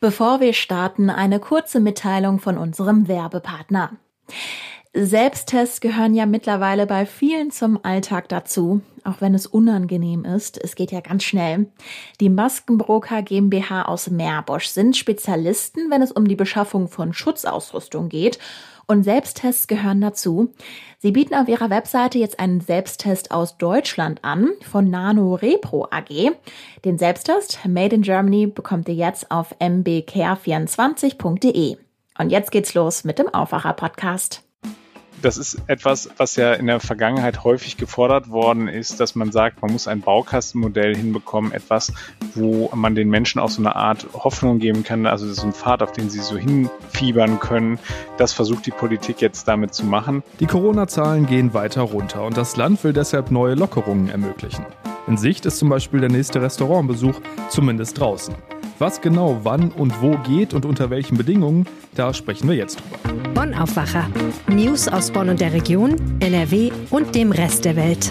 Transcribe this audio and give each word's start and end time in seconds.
Bevor 0.00 0.40
wir 0.40 0.52
starten, 0.52 1.10
eine 1.10 1.40
kurze 1.40 1.80
Mitteilung 1.80 2.38
von 2.38 2.58
unserem 2.58 3.08
Werbepartner. 3.08 3.92
Selbsttests 4.98 5.80
gehören 5.80 6.14
ja 6.14 6.24
mittlerweile 6.24 6.86
bei 6.86 7.04
vielen 7.04 7.50
zum 7.50 7.78
Alltag 7.82 8.30
dazu, 8.30 8.80
auch 9.04 9.20
wenn 9.20 9.34
es 9.34 9.46
unangenehm 9.46 10.24
ist. 10.24 10.62
Es 10.62 10.74
geht 10.74 10.90
ja 10.90 11.00
ganz 11.00 11.22
schnell. 11.22 11.70
Die 12.20 12.30
Maskenbroker 12.30 13.20
GmbH 13.20 13.82
aus 13.82 14.08
Meerbosch 14.08 14.68
sind 14.68 14.96
Spezialisten, 14.96 15.90
wenn 15.90 16.00
es 16.00 16.12
um 16.12 16.26
die 16.26 16.34
Beschaffung 16.34 16.88
von 16.88 17.12
Schutzausrüstung 17.12 18.08
geht. 18.08 18.38
Und 18.88 19.02
Selbsttests 19.02 19.66
gehören 19.66 20.00
dazu. 20.00 20.54
Sie 20.98 21.10
bieten 21.10 21.34
auf 21.34 21.48
ihrer 21.48 21.70
Webseite 21.70 22.18
jetzt 22.18 22.38
einen 22.38 22.60
Selbsttest 22.60 23.32
aus 23.32 23.58
Deutschland 23.58 24.22
an 24.22 24.50
von 24.62 24.88
Nano 24.88 25.34
Repro 25.34 25.88
AG. 25.90 26.30
Den 26.84 26.96
Selbsttest 26.96 27.58
Made 27.66 27.96
in 27.96 28.02
Germany 28.02 28.46
bekommt 28.46 28.88
ihr 28.88 28.94
jetzt 28.94 29.32
auf 29.32 29.60
mbcare24.de. 29.60 31.78
Und 32.18 32.30
jetzt 32.30 32.52
geht's 32.52 32.74
los 32.74 33.04
mit 33.04 33.18
dem 33.18 33.28
Aufwacher 33.28 33.72
Podcast 33.72 34.45
das 35.22 35.38
ist 35.38 35.58
etwas, 35.66 36.08
was 36.16 36.36
ja 36.36 36.52
in 36.52 36.66
der 36.66 36.80
Vergangenheit 36.80 37.44
häufig 37.44 37.76
gefordert 37.76 38.28
worden 38.30 38.68
ist, 38.68 39.00
dass 39.00 39.14
man 39.14 39.32
sagt, 39.32 39.62
man 39.62 39.72
muss 39.72 39.88
ein 39.88 40.00
Baukastenmodell 40.00 40.94
hinbekommen, 40.94 41.52
etwas, 41.52 41.92
wo 42.34 42.70
man 42.74 42.94
den 42.94 43.08
Menschen 43.08 43.40
auch 43.40 43.50
so 43.50 43.62
eine 43.62 43.76
Art 43.76 44.06
Hoffnung 44.12 44.58
geben 44.58 44.84
kann, 44.84 45.06
also 45.06 45.32
so 45.32 45.46
ein 45.46 45.52
Pfad, 45.52 45.82
auf 45.82 45.92
den 45.92 46.10
sie 46.10 46.20
so 46.20 46.36
hinfiebern 46.36 47.40
können. 47.40 47.78
Das 48.18 48.32
versucht 48.32 48.66
die 48.66 48.70
Politik 48.70 49.20
jetzt 49.20 49.48
damit 49.48 49.74
zu 49.74 49.84
machen. 49.84 50.22
Die 50.40 50.46
Corona-Zahlen 50.46 51.26
gehen 51.26 51.54
weiter 51.54 51.82
runter 51.82 52.24
und 52.24 52.36
das 52.36 52.56
Land 52.56 52.82
will 52.84 52.92
deshalb 52.92 53.30
neue 53.30 53.54
Lockerungen 53.54 54.08
ermöglichen. 54.08 54.64
In 55.06 55.16
Sicht 55.16 55.46
ist 55.46 55.58
zum 55.58 55.68
Beispiel 55.68 56.00
der 56.00 56.10
nächste 56.10 56.42
Restaurantbesuch, 56.42 57.20
zumindest 57.48 58.00
draußen. 58.00 58.34
Was 58.78 59.00
genau 59.00 59.40
wann 59.42 59.70
und 59.72 60.02
wo 60.02 60.18
geht 60.18 60.52
und 60.52 60.66
unter 60.66 60.90
welchen 60.90 61.16
Bedingungen, 61.16 61.66
da 61.94 62.12
sprechen 62.12 62.46
wir 62.46 62.56
jetzt 62.56 62.78
drüber. 62.78 63.32
Bonn 63.32 63.54
Aufwacher. 63.54 64.06
News 64.48 64.86
aus 64.86 65.10
Bonn 65.10 65.30
und 65.30 65.40
der 65.40 65.54
Region, 65.54 65.96
NRW 66.20 66.70
und 66.90 67.14
dem 67.14 67.32
Rest 67.32 67.64
der 67.64 67.76
Welt. 67.76 68.10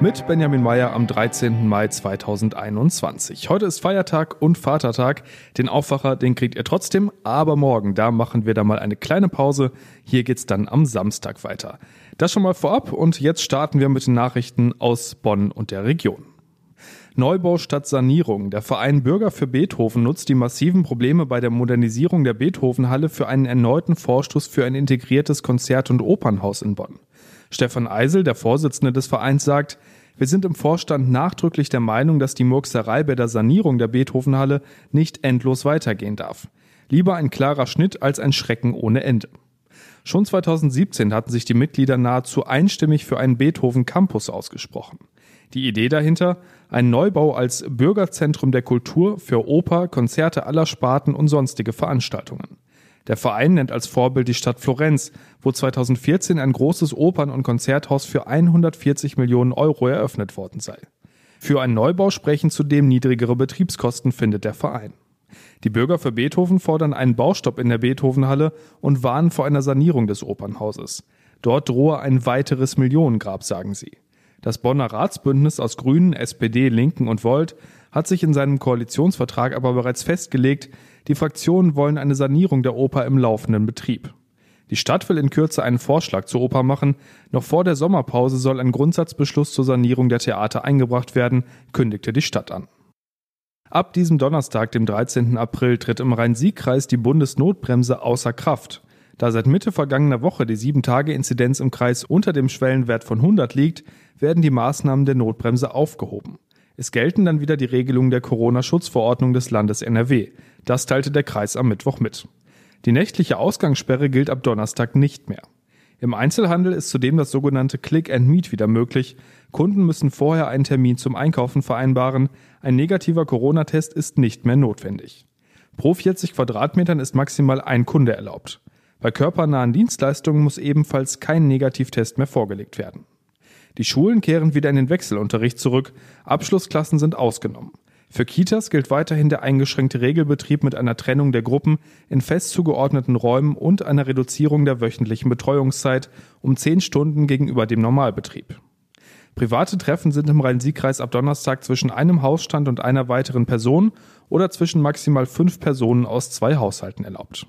Mit 0.00 0.24
Benjamin 0.28 0.62
Meyer 0.62 0.92
am 0.92 1.08
13. 1.08 1.66
Mai 1.66 1.88
2021. 1.88 3.48
Heute 3.48 3.66
ist 3.66 3.80
Feiertag 3.80 4.40
und 4.40 4.56
Vatertag. 4.56 5.24
Den 5.56 5.68
Aufwacher, 5.68 6.14
den 6.14 6.36
kriegt 6.36 6.54
ihr 6.54 6.62
trotzdem, 6.62 7.10
aber 7.24 7.56
morgen, 7.56 7.96
da 7.96 8.12
machen 8.12 8.46
wir 8.46 8.54
da 8.54 8.62
mal 8.62 8.78
eine 8.78 8.94
kleine 8.94 9.28
Pause. 9.28 9.72
Hier 10.04 10.22
geht's 10.22 10.46
dann 10.46 10.68
am 10.68 10.86
Samstag 10.86 11.42
weiter. 11.42 11.80
Das 12.18 12.30
schon 12.30 12.44
mal 12.44 12.54
vorab 12.54 12.92
und 12.92 13.20
jetzt 13.20 13.42
starten 13.42 13.80
wir 13.80 13.88
mit 13.88 14.06
den 14.06 14.14
Nachrichten 14.14 14.72
aus 14.78 15.16
Bonn 15.16 15.50
und 15.50 15.72
der 15.72 15.82
Region. 15.82 16.37
Neubau 17.18 17.58
statt 17.58 17.84
Sanierung. 17.88 18.50
Der 18.50 18.62
Verein 18.62 19.02
Bürger 19.02 19.32
für 19.32 19.48
Beethoven 19.48 20.04
nutzt 20.04 20.28
die 20.28 20.36
massiven 20.36 20.84
Probleme 20.84 21.26
bei 21.26 21.40
der 21.40 21.50
Modernisierung 21.50 22.22
der 22.22 22.34
Beethovenhalle 22.34 23.08
für 23.08 23.26
einen 23.26 23.44
erneuten 23.44 23.96
Vorstoß 23.96 24.46
für 24.46 24.64
ein 24.64 24.76
integriertes 24.76 25.42
Konzert- 25.42 25.90
und 25.90 26.00
Opernhaus 26.00 26.62
in 26.62 26.76
Bonn. 26.76 27.00
Stefan 27.50 27.88
Eisel, 27.88 28.22
der 28.22 28.36
Vorsitzende 28.36 28.92
des 28.92 29.08
Vereins, 29.08 29.44
sagt, 29.44 29.78
wir 30.16 30.28
sind 30.28 30.44
im 30.44 30.54
Vorstand 30.54 31.10
nachdrücklich 31.10 31.68
der 31.68 31.80
Meinung, 31.80 32.20
dass 32.20 32.36
die 32.36 32.44
Murkserei 32.44 33.02
bei 33.02 33.16
der 33.16 33.26
Sanierung 33.26 33.78
der 33.78 33.88
Beethovenhalle 33.88 34.62
nicht 34.92 35.24
endlos 35.24 35.64
weitergehen 35.64 36.14
darf. 36.14 36.46
Lieber 36.88 37.16
ein 37.16 37.30
klarer 37.30 37.66
Schnitt 37.66 38.00
als 38.00 38.20
ein 38.20 38.32
Schrecken 38.32 38.74
ohne 38.74 39.02
Ende. 39.02 39.28
Schon 40.04 40.24
2017 40.24 41.12
hatten 41.12 41.32
sich 41.32 41.44
die 41.44 41.54
Mitglieder 41.54 41.98
nahezu 41.98 42.44
einstimmig 42.44 43.04
für 43.04 43.18
einen 43.18 43.38
Beethoven 43.38 43.86
Campus 43.86 44.30
ausgesprochen. 44.30 45.00
Die 45.54 45.66
Idee 45.66 45.88
dahinter? 45.88 46.38
Ein 46.68 46.90
Neubau 46.90 47.32
als 47.32 47.64
Bürgerzentrum 47.68 48.52
der 48.52 48.62
Kultur 48.62 49.18
für 49.18 49.48
Oper, 49.48 49.88
Konzerte 49.88 50.46
aller 50.46 50.66
Sparten 50.66 51.14
und 51.14 51.28
sonstige 51.28 51.72
Veranstaltungen. 51.72 52.58
Der 53.06 53.16
Verein 53.16 53.54
nennt 53.54 53.72
als 53.72 53.86
Vorbild 53.86 54.28
die 54.28 54.34
Stadt 54.34 54.60
Florenz, 54.60 55.12
wo 55.40 55.50
2014 55.50 56.38
ein 56.38 56.52
großes 56.52 56.94
Opern- 56.94 57.30
und 57.30 57.42
Konzerthaus 57.42 58.04
für 58.04 58.26
140 58.26 59.16
Millionen 59.16 59.52
Euro 59.52 59.88
eröffnet 59.88 60.36
worden 60.36 60.60
sei. 60.60 60.76
Für 61.40 61.62
einen 61.62 61.72
Neubau 61.72 62.10
sprechen 62.10 62.50
zudem 62.50 62.86
niedrigere 62.86 63.34
Betriebskosten, 63.34 64.12
findet 64.12 64.44
der 64.44 64.54
Verein. 64.54 64.92
Die 65.64 65.70
Bürger 65.70 65.98
für 65.98 66.12
Beethoven 66.12 66.60
fordern 66.60 66.92
einen 66.92 67.16
Baustopp 67.16 67.58
in 67.58 67.70
der 67.70 67.78
Beethovenhalle 67.78 68.52
und 68.80 69.02
warnen 69.02 69.30
vor 69.30 69.46
einer 69.46 69.62
Sanierung 69.62 70.06
des 70.06 70.22
Opernhauses. 70.22 71.04
Dort 71.40 71.68
drohe 71.68 72.00
ein 72.00 72.26
weiteres 72.26 72.76
Millionengrab, 72.76 73.42
sagen 73.44 73.74
sie. 73.74 73.98
Das 74.40 74.58
Bonner 74.58 74.86
Ratsbündnis 74.86 75.58
aus 75.58 75.76
Grünen, 75.76 76.12
SPD, 76.12 76.68
Linken 76.68 77.08
und 77.08 77.24
Volt 77.24 77.56
hat 77.90 78.06
sich 78.06 78.22
in 78.22 78.34
seinem 78.34 78.58
Koalitionsvertrag 78.58 79.54
aber 79.56 79.72
bereits 79.72 80.02
festgelegt, 80.02 80.70
die 81.08 81.14
Fraktionen 81.14 81.74
wollen 81.74 81.98
eine 81.98 82.14
Sanierung 82.14 82.62
der 82.62 82.74
Oper 82.74 83.06
im 83.06 83.18
laufenden 83.18 83.66
Betrieb. 83.66 84.14
Die 84.70 84.76
Stadt 84.76 85.08
will 85.08 85.18
in 85.18 85.30
Kürze 85.30 85.62
einen 85.62 85.78
Vorschlag 85.78 86.26
zur 86.26 86.42
Oper 86.42 86.62
machen. 86.62 86.96
Noch 87.30 87.42
vor 87.42 87.64
der 87.64 87.74
Sommerpause 87.74 88.36
soll 88.36 88.60
ein 88.60 88.72
Grundsatzbeschluss 88.72 89.52
zur 89.52 89.64
Sanierung 89.64 90.10
der 90.10 90.18
Theater 90.18 90.64
eingebracht 90.64 91.14
werden, 91.14 91.44
kündigte 91.72 92.12
die 92.12 92.22
Stadt 92.22 92.50
an. 92.50 92.68
Ab 93.70 93.92
diesem 93.92 94.18
Donnerstag, 94.18 94.72
dem 94.72 94.86
13. 94.86 95.36
April, 95.36 95.78
tritt 95.78 96.00
im 96.00 96.12
Rhein-Sieg-Kreis 96.12 96.86
die 96.86 96.96
Bundesnotbremse 96.96 98.02
außer 98.02 98.32
Kraft. 98.32 98.82
Da 99.18 99.32
seit 99.32 99.48
Mitte 99.48 99.72
vergangener 99.72 100.22
Woche 100.22 100.46
die 100.46 100.56
7-Tage-Inzidenz 100.56 101.58
im 101.58 101.72
Kreis 101.72 102.04
unter 102.04 102.32
dem 102.32 102.48
Schwellenwert 102.48 103.02
von 103.02 103.18
100 103.18 103.54
liegt, 103.54 103.84
werden 104.16 104.42
die 104.42 104.50
Maßnahmen 104.50 105.04
der 105.04 105.16
Notbremse 105.16 105.74
aufgehoben. 105.74 106.38
Es 106.76 106.92
gelten 106.92 107.24
dann 107.24 107.40
wieder 107.40 107.56
die 107.56 107.64
Regelungen 107.64 108.10
der 108.10 108.20
Corona-Schutzverordnung 108.20 109.32
des 109.32 109.50
Landes 109.50 109.82
NRW. 109.82 110.30
Das 110.64 110.86
teilte 110.86 111.10
der 111.10 111.24
Kreis 111.24 111.56
am 111.56 111.66
Mittwoch 111.66 111.98
mit. 111.98 112.28
Die 112.84 112.92
nächtliche 112.92 113.38
Ausgangssperre 113.38 114.08
gilt 114.08 114.30
ab 114.30 114.44
Donnerstag 114.44 114.94
nicht 114.94 115.28
mehr. 115.28 115.42
Im 115.98 116.14
Einzelhandel 116.14 116.72
ist 116.72 116.90
zudem 116.90 117.16
das 117.16 117.32
sogenannte 117.32 117.78
Click 117.78 118.12
and 118.12 118.28
Meet 118.28 118.52
wieder 118.52 118.68
möglich. 118.68 119.16
Kunden 119.50 119.84
müssen 119.84 120.12
vorher 120.12 120.46
einen 120.46 120.62
Termin 120.62 120.96
zum 120.96 121.16
Einkaufen 121.16 121.62
vereinbaren. 121.62 122.28
Ein 122.60 122.76
negativer 122.76 123.26
Corona-Test 123.26 123.94
ist 123.94 124.16
nicht 124.16 124.46
mehr 124.46 124.54
notwendig. 124.54 125.26
Pro 125.76 125.94
40 125.94 126.34
Quadratmetern 126.34 127.00
ist 127.00 127.16
maximal 127.16 127.60
ein 127.60 127.84
Kunde 127.84 128.14
erlaubt. 128.14 128.60
Bei 129.00 129.10
körpernahen 129.10 129.72
Dienstleistungen 129.72 130.42
muss 130.42 130.58
ebenfalls 130.58 131.20
kein 131.20 131.46
Negativtest 131.46 132.18
mehr 132.18 132.26
vorgelegt 132.26 132.78
werden. 132.78 133.04
Die 133.76 133.84
Schulen 133.84 134.20
kehren 134.20 134.54
wieder 134.54 134.70
in 134.70 134.76
den 134.76 134.88
Wechselunterricht 134.88 135.58
zurück, 135.58 135.92
Abschlussklassen 136.24 136.98
sind 136.98 137.16
ausgenommen. 137.16 137.70
Für 138.10 138.24
Kitas 138.24 138.70
gilt 138.70 138.90
weiterhin 138.90 139.28
der 139.28 139.42
eingeschränkte 139.42 140.00
Regelbetrieb 140.00 140.64
mit 140.64 140.74
einer 140.74 140.96
Trennung 140.96 141.30
der 141.30 141.42
Gruppen 141.42 141.78
in 142.08 142.22
fest 142.22 142.50
zugeordneten 142.50 143.16
Räumen 143.16 143.54
und 143.54 143.82
einer 143.82 144.06
Reduzierung 144.06 144.64
der 144.64 144.80
wöchentlichen 144.80 145.28
Betreuungszeit 145.28 146.08
um 146.40 146.56
zehn 146.56 146.80
Stunden 146.80 147.26
gegenüber 147.26 147.66
dem 147.66 147.80
Normalbetrieb. 147.80 148.60
Private 149.34 149.78
Treffen 149.78 150.10
sind 150.10 150.28
im 150.28 150.40
Rhein-Sieg-Kreis 150.40 151.00
ab 151.00 151.12
Donnerstag 151.12 151.62
zwischen 151.62 151.90
einem 151.90 152.22
Hausstand 152.22 152.66
und 152.66 152.80
einer 152.80 153.08
weiteren 153.08 153.46
Person 153.46 153.92
oder 154.28 154.50
zwischen 154.50 154.82
maximal 154.82 155.26
fünf 155.26 155.60
Personen 155.60 156.06
aus 156.06 156.30
zwei 156.30 156.56
Haushalten 156.56 157.04
erlaubt. 157.04 157.46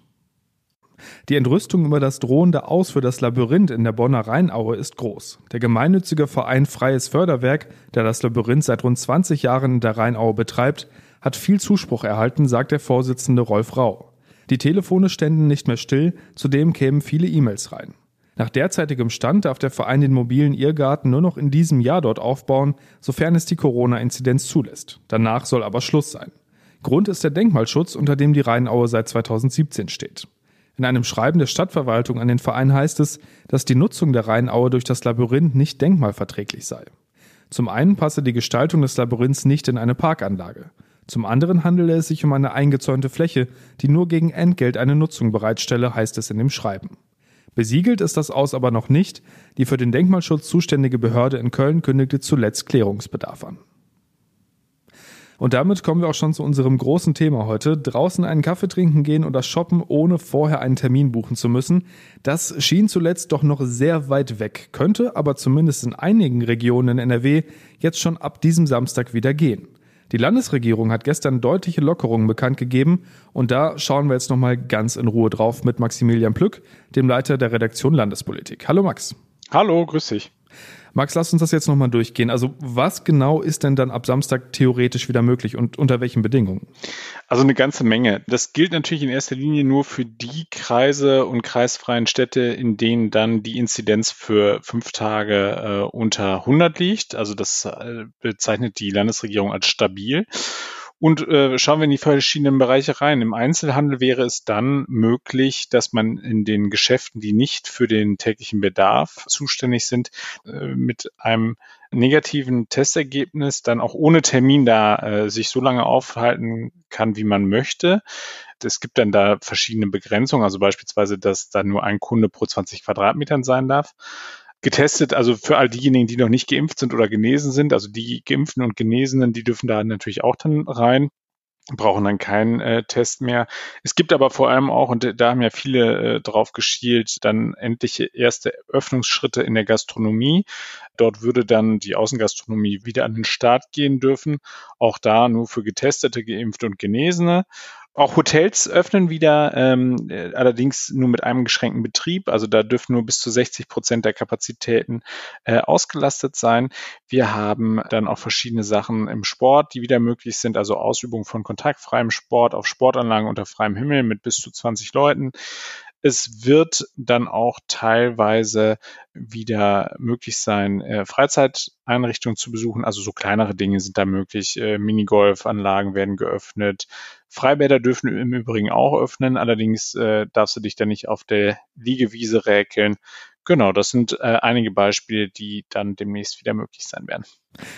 Die 1.30 1.36
Entrüstung 1.36 1.86
über 1.86 2.00
das 2.00 2.20
drohende 2.20 2.68
Aus 2.68 2.92
für 2.92 3.02
das 3.02 3.22
Labyrinth 3.22 3.72
in 3.72 3.84
der 3.84 3.92
Bonner 3.92 4.22
Rheinaue 4.22 4.76
ist 4.76 4.98
groß. 4.98 5.40
Der 5.52 5.60
gemeinnützige 5.60 6.28
Verein 6.28 6.66
Freies 6.66 7.08
Förderwerk, 7.08 7.68
der 7.94 8.04
das 8.04 8.24
Labyrinth 8.24 8.64
seit 8.64 8.84
rund 8.84 8.98
20 8.98 9.44
Jahren 9.44 9.76
in 9.76 9.80
der 9.80 9.98
Rheinaue 9.98 10.34
betreibt, 10.34 10.88
hat 11.22 11.36
viel 11.36 11.60
Zuspruch 11.60 12.04
erhalten, 12.04 12.48
sagt 12.48 12.72
der 12.72 12.80
Vorsitzende 12.80 13.42
Rolf 13.42 13.76
Rau. 13.78 14.12
Die 14.50 14.58
Telefone 14.58 15.10
ständen 15.10 15.48
nicht 15.48 15.68
mehr 15.68 15.78
still, 15.78 16.14
zudem 16.36 16.74
kämen 16.74 17.02
viele 17.02 17.28
E-Mails 17.28 17.72
rein. 17.72 17.94
Nach 18.36 18.50
derzeitigem 18.50 19.10
Stand 19.10 19.44
darf 19.44 19.60
der 19.60 19.70
Verein 19.70 20.00
den 20.00 20.14
mobilen 20.14 20.54
Irrgarten 20.54 21.12
nur 21.12 21.22
noch 21.22 21.36
in 21.38 21.52
diesem 21.52 21.81
Jahr 21.81 22.00
dort 22.00 22.20
aufbauen, 22.20 22.76
sofern 23.02 23.36
es 23.36 23.46
die 23.46 23.58
Corona-Inzidenz 23.58 24.48
zulässt. 24.48 25.02
Danach 25.10 25.46
soll 25.46 25.62
aber 25.62 25.81
Schluss 25.81 26.12
sein. 26.12 26.31
Grund 26.81 27.10
ist 27.10 27.24
der 27.24 27.31
Denkmalschutz, 27.31 27.96
unter 27.96 28.16
dem 28.16 28.31
die 28.31 28.40
Rheinaue 28.40 28.88
seit 28.88 29.10
2017 29.10 29.90
steht. 29.90 30.28
In 30.80 30.86
einem 30.86 31.04
Schreiben 31.04 31.40
der 31.40 31.46
Stadtverwaltung 31.46 32.22
an 32.22 32.30
den 32.30 32.40
Verein 32.40 32.72
heißt 32.72 33.02
es, 33.02 33.20
dass 33.50 33.66
die 33.66 33.76
Nutzung 33.76 34.14
der 34.14 34.30
Rheinaue 34.30 34.70
durch 34.70 34.86
das 34.86 35.04
Labyrinth 35.04 35.54
nicht 35.54 35.81
denkmalverträglich 35.81 36.66
sei. 36.66 36.86
Zum 37.50 37.68
einen 37.68 37.98
passe 37.98 38.24
die 38.24 38.31
Gestaltung 38.31 38.81
des 38.81 38.96
Labyrinths 38.96 39.44
nicht 39.44 39.68
in 39.68 39.78
eine 39.78 39.94
Parkanlage. 39.94 40.72
Zum 41.06 41.26
anderen 41.26 41.66
handele 41.66 41.98
es 41.98 42.08
sich 42.08 42.24
um 42.24 42.31
eine 42.31 42.54
eingezäunte 42.54 43.10
Fläche, 43.10 43.50
die 43.81 43.90
nur 43.90 44.08
gegen 44.08 44.30
Entgelt 44.30 44.78
eine 44.78 44.96
Nutzung 44.96 45.34
bereitstelle, 45.34 45.96
heißt 45.96 46.18
es 46.18 46.30
in 46.30 46.38
dem 46.38 46.50
Schreiben. 46.50 46.92
Besiegelt 47.56 48.00
ist 48.00 48.16
das 48.16 48.31
Aus 48.31 48.54
aber 48.54 48.72
noch 48.72 48.88
nicht. 48.88 49.22
Die 49.58 49.66
für 49.66 49.76
den 49.76 49.92
Denkmalschutz 49.92 50.48
zuständige 50.48 50.98
Behörde 50.98 51.40
in 51.40 51.52
Köln 51.52 51.81
kündigte 51.81 52.22
zuletzt 52.22 52.68
Klärungsbedarf 52.68 53.44
an. 53.44 53.58
Und 55.39 55.53
damit 55.53 55.83
kommen 55.83 56.01
wir 56.01 56.09
auch 56.09 56.13
schon 56.13 56.33
zu 56.33 56.44
unserem 56.44 56.77
großen 56.77 57.13
Thema 57.13 57.45
heute. 57.45 57.77
Draußen 57.77 58.25
einen 58.25 58.41
Kaffee 58.41 58.68
trinken 58.68 59.03
gehen 59.03 59.24
oder 59.24 59.41
shoppen, 59.41 59.81
ohne 59.88 60.19
vorher 60.19 60.59
einen 60.59 60.75
Termin 60.75 61.13
buchen 61.13 61.38
zu 61.38 61.47
müssen. 61.47 61.86
Das 62.24 62.53
schien 62.62 62.89
zuletzt 62.89 63.31
doch 63.31 63.41
noch 63.41 63.62
sehr 63.63 64.09
weit 64.09 64.39
weg, 64.39 64.69
könnte 64.74 65.15
aber 65.15 65.38
zumindest 65.38 65.86
in 65.86 65.95
einigen 65.95 66.41
Regionen 66.44 67.00
in 67.00 67.09
NRW 67.09 67.44
jetzt 67.80 68.00
schon 68.00 68.18
ab 68.18 68.41
diesem 68.41 68.68
Samstag 68.68 69.13
wieder 69.13 69.33
gehen. 69.33 69.69
Die 70.12 70.18
Landesregierung 70.18 70.91
hat 70.91 71.06
gestern 71.06 71.39
deutliche 71.39 71.81
Lockerungen 71.81 72.27
bekannt 72.27 72.57
gegeben 72.57 73.03
und 73.31 73.51
da 73.51 73.77
schauen 73.77 74.07
wir 74.07 74.15
jetzt 74.15 74.30
nochmal 74.30 74.57
ganz 74.57 74.97
in 74.97 75.07
Ruhe 75.07 75.30
drauf 75.30 75.63
mit 75.63 75.80
Maximilian 75.80 76.33
Plück, 76.33 76.63
dem 76.95 77.07
Leiter 77.07 77.38
der 77.38 77.51
Redaktion 77.53 77.94
Landespolitik. 77.94 78.68
Hallo 78.68 78.83
Max. 78.83 79.15
Hallo, 79.51 79.85
grüß 79.85 80.07
dich. 80.07 80.31
Max, 80.94 81.15
lass 81.15 81.31
uns 81.33 81.39
das 81.39 81.51
jetzt 81.51 81.68
nochmal 81.68 81.89
durchgehen. 81.89 82.30
Also 82.30 82.56
was 82.59 83.03
genau 83.03 83.41
ist 83.41 83.63
denn 83.63 83.75
dann 83.75 83.91
ab 83.91 84.06
Samstag 84.06 84.53
theoretisch 84.53 85.07
wieder 85.07 85.21
möglich 85.21 85.56
und 85.56 85.77
unter 85.77 86.00
welchen 86.00 86.21
Bedingungen? 86.21 86.68
Also 87.27 87.44
eine 87.44 87.53
ganze 87.53 87.83
Menge. 87.83 88.24
Das 88.27 88.53
gilt 88.53 88.71
natürlich 88.71 89.03
in 89.03 89.09
erster 89.09 89.36
Linie 89.36 89.63
nur 89.63 89.83
für 89.83 90.06
die 90.06 90.47
Kreise 90.50 91.25
und 91.25 91.41
kreisfreien 91.41 92.07
Städte, 92.07 92.41
in 92.41 92.77
denen 92.77 93.12
dann 93.12 93.44
die 93.44 93.57
Inzidenz 93.57 94.12
für 94.12 94.59
fünf 94.63 94.91
Tage 94.91 95.89
äh, 95.91 95.95
unter 95.95 96.39
100 96.39 96.80
liegt. 96.80 97.15
Also 97.15 97.35
das 97.35 97.65
äh, 97.65 98.06
bezeichnet 98.21 98.80
die 98.80 98.92
Landesregierung 98.92 99.51
als 99.51 99.68
stabil. 99.68 100.25
Und 101.00 101.25
äh, 101.28 101.57
schauen 101.57 101.80
wir 101.80 101.86
in 101.86 101.92
die 101.92 101.98
verschiedenen 101.98 102.57
Bereiche 102.57 103.00
rein. 103.00 103.22
Im 103.22 103.34
Einzelhandel 103.34 104.01
wäre 104.01 104.24
es 104.24 104.44
dann 104.44 104.86
möglich, 104.90 105.69
dass 105.69 105.94
man 105.94 106.18
in 106.18 106.44
den 106.44 106.69
Geschäften, 106.69 107.22
die 107.22 107.31
nicht 107.31 107.69
für 107.69 107.88
den 107.88 108.18
täglichen 108.18 108.60
Bedarf 108.60 109.24
zuständig 109.28 109.86
sind, 109.86 110.12
äh, 110.46 110.75
mit 110.75 111.10
einem 111.18 111.56
negativen 111.92 112.68
Testergebnis 112.68 113.62
dann 113.62 113.80
auch 113.80 113.94
ohne 113.94 114.22
Termin 114.22 114.66
da 114.66 114.98
äh, 114.98 115.30
sich 115.30 115.48
so 115.50 115.62
lange 115.62 115.86
aufhalten 115.86 116.74
kann, 116.90 117.16
wie 117.16 117.24
man 117.24 117.48
möchte. 117.48 118.02
Es 118.62 118.81
gibt 118.81 118.98
dann 118.98 119.13
da 119.13 119.38
verschiedene 119.42 119.88
Begrenzungen, 119.88 120.44
also 120.44 120.60
beispielsweise, 120.60 121.18
dass 121.18 121.50
da 121.50 121.63
nur 121.63 121.84
ein 121.84 122.00
Kunde 122.00 122.28
pro 122.28 122.45
20 122.45 122.84
Quadratmetern 122.84 123.44
sein 123.44 123.69
darf 123.69 123.95
getestet, 124.61 125.13
also 125.13 125.35
für 125.35 125.57
all 125.57 125.69
diejenigen, 125.69 126.07
die 126.07 126.17
noch 126.17 126.29
nicht 126.29 126.50
geimpft 126.50 126.79
sind 126.79 126.94
oder 126.94 127.07
genesen 127.07 127.51
sind, 127.51 127.73
also 127.73 127.88
die 127.89 128.21
Geimpften 128.25 128.63
und 128.63 128.75
Genesenen, 128.75 129.33
die 129.33 129.44
dürfen 129.44 129.67
da 129.67 129.83
natürlich 129.83 130.23
auch 130.23 130.35
dann 130.35 130.67
rein 130.67 131.09
brauchen 131.75 132.03
dann 132.03 132.17
keinen 132.17 132.59
äh, 132.61 132.83
Test 132.83 133.21
mehr. 133.21 133.47
Es 133.83 133.95
gibt 133.95 134.13
aber 134.13 134.29
vor 134.29 134.50
allem 134.50 134.69
auch, 134.69 134.89
und 134.89 135.13
da 135.19 135.29
haben 135.29 135.41
ja 135.41 135.50
viele 135.50 136.15
äh, 136.15 136.21
drauf 136.21 136.51
geschielt, 136.51 137.17
dann 137.21 137.53
endliche 137.56 138.06
erste 138.06 138.53
Öffnungsschritte 138.67 139.41
in 139.41 139.53
der 139.53 139.65
Gastronomie. 139.65 140.45
Dort 140.97 141.21
würde 141.21 141.45
dann 141.45 141.79
die 141.79 141.95
Außengastronomie 141.95 142.81
wieder 142.83 143.06
an 143.06 143.13
den 143.13 143.23
Start 143.23 143.65
gehen 143.71 144.00
dürfen. 144.00 144.39
Auch 144.79 144.97
da 144.97 145.29
nur 145.29 145.47
für 145.47 145.63
Getestete, 145.63 146.23
Geimpfte 146.23 146.65
und 146.65 146.79
Genesene. 146.79 147.45
Auch 147.95 148.15
Hotels 148.15 148.69
öffnen 148.69 149.09
wieder, 149.09 149.53
ähm, 149.56 150.07
äh, 150.09 150.33
allerdings 150.33 150.89
nur 150.94 151.09
mit 151.09 151.24
einem 151.24 151.44
geschränkten 151.44 151.83
Betrieb. 151.83 152.30
Also 152.30 152.47
da 152.47 152.63
dürfen 152.63 152.94
nur 152.94 153.06
bis 153.06 153.19
zu 153.19 153.30
60 153.30 153.68
Prozent 153.68 154.06
der 154.06 154.13
Kapazitäten 154.13 155.01
äh, 155.44 155.57
ausgelastet 155.57 156.36
sein. 156.36 156.69
Wir 157.07 157.36
haben 157.36 157.81
dann 157.89 158.07
auch 158.07 158.19
verschiedene 158.19 158.63
Sachen 158.63 159.07
im 159.07 159.24
Sport, 159.24 159.74
die 159.74 159.81
wieder 159.81 160.00
möglich 160.00 160.38
sind. 160.38 160.56
Also 160.56 160.77
Ausübung 160.77 161.25
von 161.25 161.44
kontaktfreiem 161.44 162.12
Sport 162.12 162.53
auf 162.53 162.68
Sportanlagen 162.68 163.27
unter 163.27 163.45
freiem 163.45 163.75
Himmel 163.75 164.03
mit 164.03 164.21
bis 164.21 164.38
zu 164.38 164.51
20 164.51 164.94
Leuten. 164.94 165.31
Es 166.01 166.45
wird 166.45 166.85
dann 166.95 167.27
auch 167.27 167.59
teilweise 167.68 168.77
wieder 169.13 169.95
möglich 170.00 170.38
sein, 170.38 170.80
äh, 170.80 171.06
Freizeiteinrichtungen 171.06 172.38
zu 172.38 172.51
besuchen. 172.51 172.85
Also 172.85 173.01
so 173.01 173.12
kleinere 173.12 173.53
Dinge 173.53 173.81
sind 173.81 173.97
da 173.97 174.06
möglich. 174.06 174.57
Äh, 174.57 174.77
Minigolfanlagen 174.77 175.95
werden 175.95 176.15
geöffnet. 176.15 176.88
Freibäder 177.30 177.80
dürfen 177.80 178.10
im 178.10 178.34
Übrigen 178.34 178.70
auch 178.70 179.00
öffnen. 179.00 179.38
Allerdings 179.38 179.94
äh, 179.96 180.26
darfst 180.34 180.56
du 180.56 180.60
dich 180.60 180.76
da 180.76 180.86
nicht 180.86 181.08
auf 181.08 181.24
der 181.24 181.60
Liegewiese 181.76 182.46
räkeln. 182.46 182.96
Genau, 183.46 183.72
das 183.72 183.90
sind 183.90 184.18
äh, 184.20 184.38
einige 184.42 184.72
Beispiele, 184.72 185.30
die 185.30 185.66
dann 185.70 185.96
demnächst 185.96 186.40
wieder 186.40 186.54
möglich 186.54 186.84
sein 186.84 187.08
werden. 187.08 187.24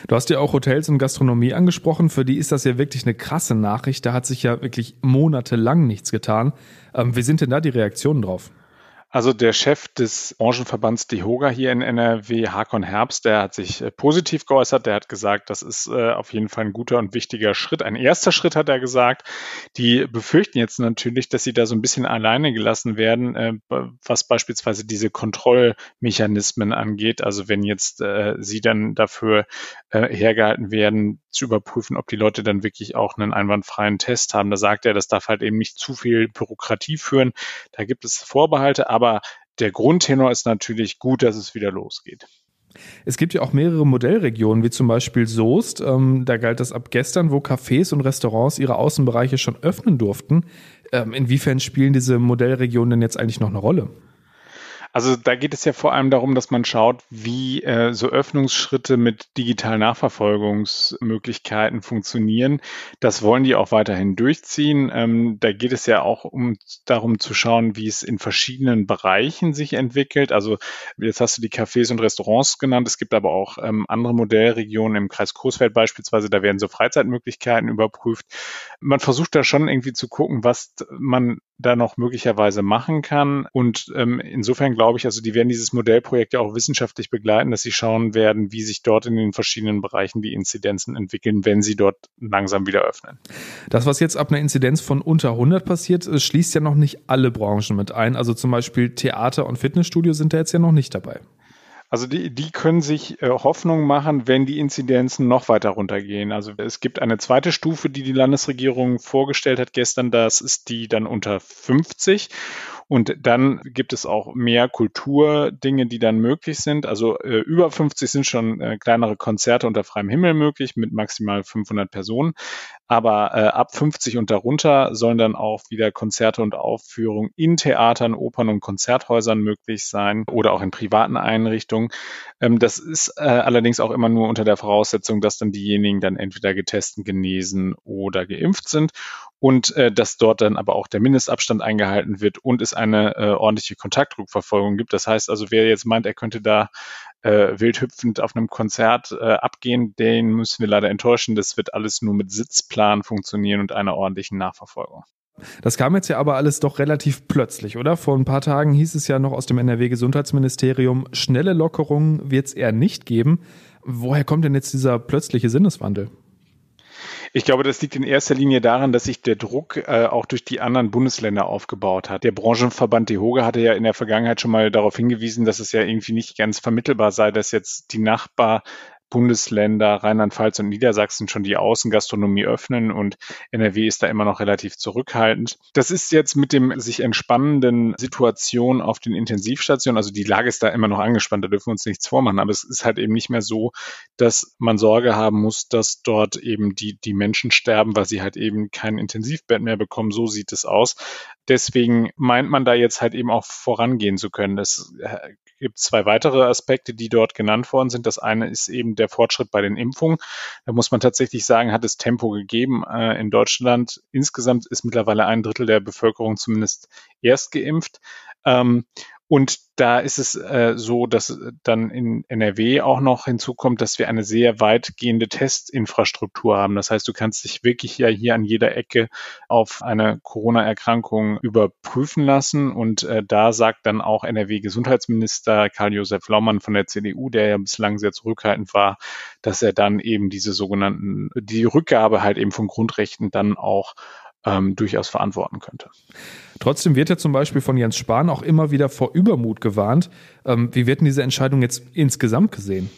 Du 0.08 0.16
hast 0.16 0.30
ja 0.30 0.40
auch 0.40 0.54
Hotels 0.54 0.90
und 0.90 0.98
Gastronomie 0.98 1.54
angesprochen. 1.54 2.10
Für 2.10 2.26
die 2.26 2.38
ist 2.38 2.52
das 2.52 2.64
ja 2.64 2.78
wirklich 2.78 3.04
eine 3.04 3.14
krasse 3.14 3.56
Nachricht. 3.56 4.06
Da 4.06 4.14
hat 4.14 4.26
sich 4.26 4.44
ja 4.44 4.62
wirklich 4.62 4.96
monatelang 5.02 5.88
nichts 5.88 6.12
getan. 6.12 6.54
Ähm, 6.94 7.16
wie 7.16 7.22
sind 7.22 7.42
denn 7.42 7.52
da 7.52 7.62
die 7.62 7.70
Reaktionen 7.70 8.22
drauf? 8.22 8.52
Also 9.14 9.34
der 9.34 9.52
Chef 9.52 9.90
des 9.90 10.36
Branchenverbands 10.38 11.06
DEHOGA 11.08 11.50
hier 11.50 11.74
in 11.74 11.82
NRW, 11.82 12.48
Hakon 12.48 12.82
Herbst, 12.82 13.26
der 13.26 13.42
hat 13.42 13.54
sich 13.54 13.82
äh, 13.82 13.92
positiv 13.92 14.46
geäußert. 14.46 14.86
Der 14.86 14.96
hat 14.96 15.10
gesagt, 15.10 15.50
das 15.50 15.62
ist 15.62 15.88
äh, 15.88 16.12
auf 16.12 16.32
jeden 16.32 16.48
Fall 16.48 16.66
ein 16.66 16.74
guter 16.74 16.98
und 16.98 17.14
wichtiger 17.14 17.54
Schritt. 17.54 17.84
Ein 17.84 17.98
erster 17.98 18.32
Schritt 18.32 18.56
hat 18.56 18.70
er 18.70 18.80
gesagt. 18.80 19.28
Die 19.76 20.08
befürchten 20.08 20.60
jetzt 20.60 20.80
natürlich, 20.80 21.28
dass 21.28 21.44
sie 21.44 21.52
da 21.52 21.66
so 21.66 21.76
ein 21.76 21.82
bisschen 21.82 22.06
alleine 22.06 22.54
gelassen 22.54 22.96
werden, 22.96 23.36
äh, 23.36 23.54
was 24.06 24.26
beispielsweise 24.26 24.86
diese 24.86 25.10
Kontrollmechanismen 25.10 26.72
angeht. 26.72 27.22
Also 27.22 27.50
wenn 27.50 27.64
jetzt 27.64 28.02
sie 28.40 28.62
dann 28.62 28.96
dafür 28.96 29.46
hergehalten 29.90 30.72
werden, 30.72 31.22
zu 31.32 31.46
überprüfen, 31.46 31.98
ob 31.98 32.08
die 32.08 32.16
Leute 32.16 32.44
dann 32.44 32.64
wirklich 32.64 32.96
auch 32.96 33.18
einen 33.18 33.34
einwandfreien 33.34 33.98
Test 33.98 34.34
haben. 34.34 34.52
Da 34.52 34.58
sagt 34.58 34.86
er, 34.86 34.94
das 34.94 35.08
darf 35.08 35.28
halt 35.28 35.42
eben 35.42 35.58
nicht 35.58 35.80
zu 35.80 35.94
viel 35.96 36.28
Bürokratie 36.28 36.98
führen. 36.98 37.32
Da 37.72 37.86
gibt 37.86 38.06
es 38.06 38.18
Vorbehalte, 38.18 38.90
aber 38.90 39.01
der 39.60 39.72
Grundtenor 39.72 40.32
ist 40.32 40.46
natürlich 40.46 41.00
gut, 41.00 41.24
dass 41.24 41.36
es 41.36 41.54
wieder 41.54 41.72
losgeht. 41.72 42.26
Es 43.06 43.18
gibt 43.18 43.34
ja 43.34 43.42
auch 43.42 43.54
mehrere 43.54 43.86
Modellregionen, 43.86 44.64
wie 44.64 44.70
zum 44.70 44.88
Beispiel 44.88 45.28
Soest. 45.28 45.82
Ähm, 45.82 46.24
da 46.26 46.38
galt 46.38 46.60
das 46.60 46.72
ab 46.72 46.90
gestern, 46.90 47.32
wo 47.32 47.38
Cafés 47.38 47.94
und 47.94 48.02
Restaurants 48.02 48.60
ihre 48.60 48.76
Außenbereiche 48.76 49.38
schon 49.38 49.58
öffnen 49.62 49.98
durften. 49.98 50.46
Ähm, 50.92 51.14
inwiefern 51.14 51.60
spielen 51.60 51.94
diese 51.94 52.20
Modellregionen 52.20 52.92
denn 52.92 53.02
jetzt 53.02 53.20
eigentlich 53.20 53.40
noch 53.40 53.50
eine 53.50 53.58
Rolle? 53.58 53.90
Also 54.94 55.16
da 55.16 55.36
geht 55.36 55.54
es 55.54 55.64
ja 55.64 55.74
vor 55.74 55.94
allem 55.94 56.10
darum, 56.10 56.36
dass 56.36 56.52
man 56.52 56.66
schaut, 56.66 57.04
wie 57.10 57.64
äh, 57.64 57.94
so 57.94 58.08
Öffnungsschritte 58.08 58.98
mit 58.98 59.38
digitalen 59.38 59.80
Nachverfolgungsmöglichkeiten 59.80 61.82
funktionieren. 61.82 62.60
Das 63.00 63.22
wollen 63.22 63.44
die 63.44 63.56
auch 63.56 63.72
weiterhin 63.72 64.18
durchziehen. 64.18 64.92
Ähm, 64.94 65.38
da 65.40 65.54
geht 65.54 65.72
es 65.72 65.86
ja 65.86 66.02
auch 66.02 66.26
um 66.26 66.58
darum 66.86 67.20
zu 67.20 67.34
schauen, 67.34 67.78
wie 67.78 67.88
es 67.88 68.04
in 68.04 68.20
verschiedenen 68.20 68.86
Bereichen 68.86 69.54
sich 69.54 69.74
entwickelt. 69.74 70.32
Also 70.32 70.58
jetzt 70.98 71.22
hast 71.22 71.38
du 71.38 71.42
die 71.42 71.50
Cafés 71.50 71.92
und 71.92 72.02
Restaurants 72.02 72.58
genannt. 72.58 72.88
Es 72.88 72.98
gibt 72.98 73.14
aber 73.14 73.32
auch 73.32 73.58
ähm, 73.62 73.86
andere 73.88 74.14
Modellregionen 74.14 74.98
im 74.98 75.10
Kreis 75.10 75.34
Coesfeld 75.34 75.74
beispielsweise. 75.74 76.30
Da 76.30 76.42
werden 76.42 76.60
so 76.60 76.68
Freizeitmöglichkeiten 76.68 77.70
überprüft. 77.70 78.26
Man 78.82 79.00
versucht 79.00 79.36
da 79.36 79.44
schon 79.44 79.70
irgendwie 79.70 79.94
zu 79.94 80.10
gucken, 80.10 80.44
was 80.44 80.74
man 80.90 81.40
da 81.62 81.76
noch 81.76 81.98
möglicherweise 81.98 82.62
machen 82.62 83.02
kann. 83.02 83.48
Und 83.54 83.92
ähm, 83.96 84.20
insofern 84.20 84.74
glaube 84.82 84.98
ich, 84.98 85.06
also 85.06 85.22
die 85.22 85.36
werden 85.36 85.48
dieses 85.48 85.74
Modellprojekt 85.74 86.34
ja 86.34 86.40
auch 86.40 86.56
wissenschaftlich 86.56 87.12
begleiten, 87.12 87.52
dass 87.52 87.62
sie 87.62 87.72
schauen 87.72 88.16
werden, 88.16 88.52
wie 88.52 88.64
sich 88.64 88.82
dort 88.82 89.06
in 89.06 89.16
den 89.16 89.32
verschiedenen 89.32 89.80
Bereichen 89.80 90.24
die 90.24 90.34
Inzidenzen 90.34 90.96
entwickeln, 90.96 91.46
wenn 91.46 91.62
sie 91.62 91.76
dort 91.76 91.98
langsam 92.20 92.66
wieder 92.66 92.82
öffnen. 92.82 93.20
Das, 93.70 93.86
was 93.86 94.00
jetzt 94.00 94.18
ab 94.18 94.32
einer 94.32 94.40
Inzidenz 94.40 94.82
von 94.82 95.00
unter 95.00 95.34
100 95.34 95.66
passiert, 95.66 96.10
schließt 96.20 96.56
ja 96.56 96.62
noch 96.62 96.74
nicht 96.74 96.98
alle 97.06 97.30
Branchen 97.30 97.76
mit 97.76 97.92
ein. 97.92 98.16
Also 98.16 98.34
zum 98.34 98.50
Beispiel 98.50 98.96
Theater 98.96 99.46
und 99.46 99.60
Fitnessstudio 99.60 100.14
sind 100.14 100.34
da 100.34 100.38
jetzt 100.38 100.52
ja 100.52 100.58
noch 100.58 100.72
nicht 100.72 100.96
dabei. 100.96 101.20
Also 101.92 102.08
die, 102.08 102.34
die 102.34 102.50
können 102.52 102.82
sich 102.82 103.22
äh, 103.22 103.30
Hoffnung 103.30 103.86
machen, 103.86 104.26
wenn 104.26 104.48
die 104.48 104.58
Inzidenzen 104.58 105.28
noch 105.28 105.48
weiter 105.48 105.72
runtergehen. 105.72 106.32
Also 106.32 106.54
es 106.58 106.80
gibt 106.80 107.02
eine 107.02 107.20
zweite 107.20 107.52
Stufe, 107.52 107.90
die 107.90 108.02
die 108.02 108.14
Landesregierung 108.14 108.98
vorgestellt 108.98 109.60
hat 109.60 109.74
gestern. 109.74 110.10
Das 110.10 110.42
ist 110.42 110.70
die 110.70 110.88
dann 110.88 111.06
unter 111.06 111.40
50. 111.40 112.30
Und 112.92 113.16
dann 113.22 113.62
gibt 113.64 113.94
es 113.94 114.06
auch 114.06 114.36
mehr 114.36 114.68
Kulturdinge, 114.68 115.86
die 115.86 115.98
dann 115.98 116.20
möglich 116.20 116.58
sind. 116.58 116.86
Also 116.86 117.18
äh, 117.20 117.38
über 117.38 117.72
50 117.72 118.12
sind 118.12 118.26
schon 118.26 118.60
äh, 118.60 118.78
kleinere 118.78 119.16
Konzerte 119.16 119.66
unter 119.66 119.86
freiem 119.86 120.10
Himmel 120.10 120.34
möglich 120.34 120.76
mit 120.76 120.92
maximal 120.92 121.46
500 121.46 121.90
Personen. 121.90 122.34
Aber 122.90 123.32
äh, 123.34 123.48
ab 123.48 123.74
50 123.74 124.18
und 124.18 124.30
darunter 124.30 124.94
sollen 124.94 125.18
dann 125.18 125.38
auch 125.38 125.62
wieder 125.70 125.94
Konzerte 125.94 126.42
und 126.42 126.54
Aufführungen 126.54 127.32
in 127.38 127.56
Theatern, 127.56 128.14
Opern 128.14 128.50
und 128.50 128.60
Konzerthäusern 128.60 129.40
möglich 129.40 129.86
sein 129.86 130.26
oder 130.30 130.52
auch 130.52 130.62
in 130.62 130.72
privaten 130.72 131.16
Einrichtungen. 131.16 131.92
Ähm, 132.42 132.60
das 132.60 132.78
ist 132.78 133.14
äh, 133.16 133.22
allerdings 133.22 133.80
auch 133.80 133.92
immer 133.92 134.10
nur 134.10 134.28
unter 134.28 134.44
der 134.44 134.58
Voraussetzung, 134.58 135.22
dass 135.22 135.38
dann 135.38 135.54
diejenigen 135.54 136.02
dann 136.02 136.18
entweder 136.18 136.54
getestet, 136.54 137.06
genesen 137.06 137.74
oder 137.86 138.26
geimpft 138.26 138.68
sind 138.68 138.92
und 139.42 139.76
äh, 139.76 139.92
dass 139.92 140.18
dort 140.18 140.42
dann 140.42 140.56
aber 140.56 140.76
auch 140.76 140.86
der 140.86 141.00
Mindestabstand 141.00 141.64
eingehalten 141.64 142.22
wird 142.22 142.38
und 142.38 142.62
es 142.62 142.76
eine 142.76 143.16
äh, 143.16 143.30
ordentliche 143.32 143.76
Kontaktrückverfolgung 143.76 144.78
gibt. 144.78 144.94
Das 144.94 145.08
heißt 145.08 145.32
also, 145.32 145.48
wer 145.50 145.68
jetzt 145.68 145.84
meint, 145.86 146.06
er 146.06 146.14
könnte 146.14 146.42
da 146.42 146.70
äh, 147.24 147.60
wildhüpfend 147.60 148.20
auf 148.22 148.36
einem 148.36 148.48
Konzert 148.48 149.12
äh, 149.20 149.34
abgehen, 149.34 149.96
den 149.96 150.28
müssen 150.28 150.60
wir 150.60 150.68
leider 150.68 150.92
enttäuschen. 150.92 151.36
Das 151.36 151.58
wird 151.58 151.74
alles 151.74 152.04
nur 152.04 152.14
mit 152.14 152.32
Sitzplan 152.32 153.02
funktionieren 153.02 153.62
und 153.62 153.72
einer 153.72 153.98
ordentlichen 153.98 154.38
Nachverfolgung. 154.38 155.06
Das 155.64 155.76
kam 155.76 155.96
jetzt 155.96 156.08
ja 156.08 156.20
aber 156.20 156.36
alles 156.36 156.60
doch 156.60 156.78
relativ 156.78 157.28
plötzlich, 157.28 157.78
oder? 157.78 157.98
Vor 157.98 158.16
ein 158.16 158.26
paar 158.26 158.42
Tagen 158.42 158.74
hieß 158.74 158.94
es 158.94 159.08
ja 159.08 159.18
noch 159.18 159.32
aus 159.32 159.48
dem 159.48 159.58
NRW-Gesundheitsministerium, 159.58 161.08
schnelle 161.14 161.54
Lockerungen 161.54 162.30
wird 162.30 162.46
es 162.46 162.54
eher 162.54 162.72
nicht 162.72 163.08
geben. 163.08 163.40
Woher 163.84 164.24
kommt 164.24 164.46
denn 164.46 164.54
jetzt 164.54 164.72
dieser 164.72 165.00
plötzliche 165.00 165.50
Sinneswandel? 165.50 166.12
Ich 167.34 167.46
glaube, 167.46 167.64
das 167.64 167.82
liegt 167.82 167.96
in 167.96 168.04
erster 168.04 168.36
Linie 168.36 168.60
daran, 168.60 168.92
dass 168.92 169.06
sich 169.06 169.22
der 169.22 169.38
Druck 169.38 169.78
äh, 169.78 170.06
auch 170.06 170.26
durch 170.26 170.44
die 170.44 170.60
anderen 170.60 170.92
Bundesländer 170.92 171.46
aufgebaut 171.46 172.10
hat. 172.10 172.26
Der 172.26 172.34
Branchenverband 172.34 173.10
DEHOGA 173.10 173.46
hatte 173.46 173.62
ja 173.62 173.74
in 173.74 173.84
der 173.84 173.94
Vergangenheit 173.94 174.42
schon 174.42 174.52
mal 174.52 174.70
darauf 174.70 174.98
hingewiesen, 174.98 175.46
dass 175.46 175.60
es 175.60 175.72
ja 175.72 175.82
irgendwie 175.82 176.12
nicht 176.12 176.38
ganz 176.38 176.60
vermittelbar 176.60 177.12
sei, 177.12 177.32
dass 177.32 177.52
jetzt 177.52 177.94
die 177.94 178.00
Nachbar 178.00 178.64
Bundesländer 179.12 179.98
Rheinland-Pfalz 179.98 180.58
und 180.60 180.70
Niedersachsen 180.70 181.28
schon 181.28 181.44
die 181.44 181.58
Außengastronomie 181.58 182.46
öffnen 182.46 182.92
und 182.92 183.18
NRW 183.52 183.86
ist 183.86 184.02
da 184.02 184.08
immer 184.08 184.26
noch 184.26 184.40
relativ 184.40 184.78
zurückhaltend. 184.78 185.60
Das 185.74 185.92
ist 185.92 186.12
jetzt 186.12 186.36
mit 186.36 186.54
dem 186.54 186.80
sich 186.80 187.02
entspannenden 187.02 187.94
Situation 188.00 188.82
auf 188.82 189.00
den 189.00 189.14
Intensivstationen, 189.14 189.98
also 189.98 190.12
die 190.12 190.24
Lage 190.24 190.50
ist 190.50 190.64
da 190.64 190.70
immer 190.70 190.88
noch 190.88 191.00
angespannt, 191.00 191.44
da 191.44 191.50
dürfen 191.50 191.68
wir 191.68 191.74
uns 191.74 191.86
nichts 191.86 192.08
vormachen, 192.08 192.40
aber 192.40 192.50
es 192.50 192.64
ist 192.64 192.86
halt 192.86 192.98
eben 192.98 193.14
nicht 193.14 193.30
mehr 193.30 193.42
so, 193.42 193.72
dass 194.18 194.56
man 194.58 194.78
Sorge 194.78 195.16
haben 195.16 195.42
muss, 195.42 195.68
dass 195.68 196.02
dort 196.02 196.38
eben 196.38 196.74
die, 196.76 196.98
die 197.04 197.14
Menschen 197.14 197.52
sterben, 197.52 197.96
weil 197.96 198.06
sie 198.06 198.22
halt 198.22 198.38
eben 198.38 198.72
kein 198.72 198.98
Intensivbett 198.98 199.62
mehr 199.62 199.78
bekommen. 199.78 200.12
So 200.12 200.28
sieht 200.28 200.52
es 200.52 200.66
aus. 200.66 200.96
Deswegen 201.48 202.12
meint 202.16 202.50
man 202.50 202.66
da 202.66 202.74
jetzt 202.74 203.02
halt 203.02 203.14
eben 203.14 203.30
auch 203.30 203.46
vorangehen 203.46 204.18
zu 204.18 204.30
können. 204.30 204.58
Es 204.58 204.94
gibt 205.62 205.80
zwei 205.80 206.06
weitere 206.06 206.44
Aspekte, 206.44 206.94
die 206.94 207.08
dort 207.08 207.36
genannt 207.36 207.72
worden 207.72 207.90
sind. 207.90 208.06
Das 208.06 208.20
eine 208.20 208.50
ist 208.50 208.68
eben 208.68 208.96
der 208.96 209.08
Fortschritt 209.08 209.52
bei 209.52 209.62
den 209.62 209.78
Impfungen. 209.78 210.18
Da 210.66 210.74
muss 210.74 210.92
man 210.92 211.00
tatsächlich 211.00 211.46
sagen, 211.46 211.72
hat 211.72 211.86
es 211.86 211.98
Tempo 211.98 212.32
gegeben. 212.32 212.84
Äh, 212.84 213.20
in 213.20 213.30
Deutschland 213.30 214.02
insgesamt 214.12 214.66
ist 214.68 214.84
mittlerweile 214.84 215.26
ein 215.26 215.44
Drittel 215.44 215.68
der 215.68 215.80
Bevölkerung 215.80 216.36
zumindest 216.36 216.90
erst 217.22 217.52
geimpft. 217.52 218.02
Ähm, 218.44 218.86
und 219.32 219.60
da 219.78 220.00
ist 220.00 220.18
es 220.18 220.36
äh, 220.36 220.74
so, 220.76 221.08
dass 221.08 221.40
dann 221.64 221.90
in 221.90 222.26
NRW 222.28 222.82
auch 222.82 223.00
noch 223.00 223.24
hinzukommt, 223.24 223.80
dass 223.80 223.98
wir 223.98 224.10
eine 224.10 224.26
sehr 224.26 224.60
weitgehende 224.60 225.30
Testinfrastruktur 225.30 226.58
haben. 226.58 226.76
Das 226.76 226.92
heißt, 226.92 227.08
du 227.08 227.14
kannst 227.14 227.46
dich 227.46 227.64
wirklich 227.64 227.98
ja 227.98 228.10
hier 228.10 228.36
an 228.36 228.44
jeder 228.44 228.76
Ecke 228.76 229.08
auf 229.48 229.84
eine 229.84 230.20
Corona-Erkrankung 230.22 231.40
überprüfen 231.44 232.26
lassen. 232.26 232.74
Und 232.74 233.04
äh, 233.04 233.24
da 233.26 233.54
sagt 233.54 233.86
dann 233.86 234.02
auch 234.02 234.26
NRW-Gesundheitsminister 234.26 235.70
Karl-Josef 235.70 236.28
Laumann 236.28 236.60
von 236.60 236.74
der 236.74 236.88
CDU, 236.88 237.30
der 237.30 237.48
ja 237.48 237.58
bislang 237.58 238.00
sehr 238.00 238.12
zurückhaltend 238.12 238.74
war, 238.74 238.98
dass 239.42 239.62
er 239.62 239.72
dann 239.72 240.02
eben 240.02 240.30
diese 240.30 240.52
sogenannten, 240.52 241.30
die 241.36 241.64
Rückgabe 241.64 242.22
halt 242.22 242.38
eben 242.38 242.52
von 242.52 242.68
Grundrechten 242.68 243.32
dann 243.32 243.56
auch 243.56 243.96
ähm, 244.46 244.76
durchaus 244.76 245.10
verantworten 245.10 245.60
könnte. 245.60 245.90
Trotzdem 246.60 246.96
wird 246.96 247.10
ja 247.10 247.18
zum 247.18 247.32
Beispiel 247.32 247.62
von 247.62 247.78
Jens 247.78 247.98
Spahn 247.98 248.30
auch 248.30 248.42
immer 248.42 248.72
wieder 248.72 248.90
vor 248.90 249.12
Übermut 249.14 249.62
gewarnt. 249.62 250.10
Ähm, 250.46 250.70
wie 250.74 250.88
wird 250.88 251.00
denn 251.00 251.06
diese 251.06 251.24
Entscheidung 251.24 251.62
jetzt 251.62 251.84
insgesamt 251.94 252.52
gesehen? 252.52 252.90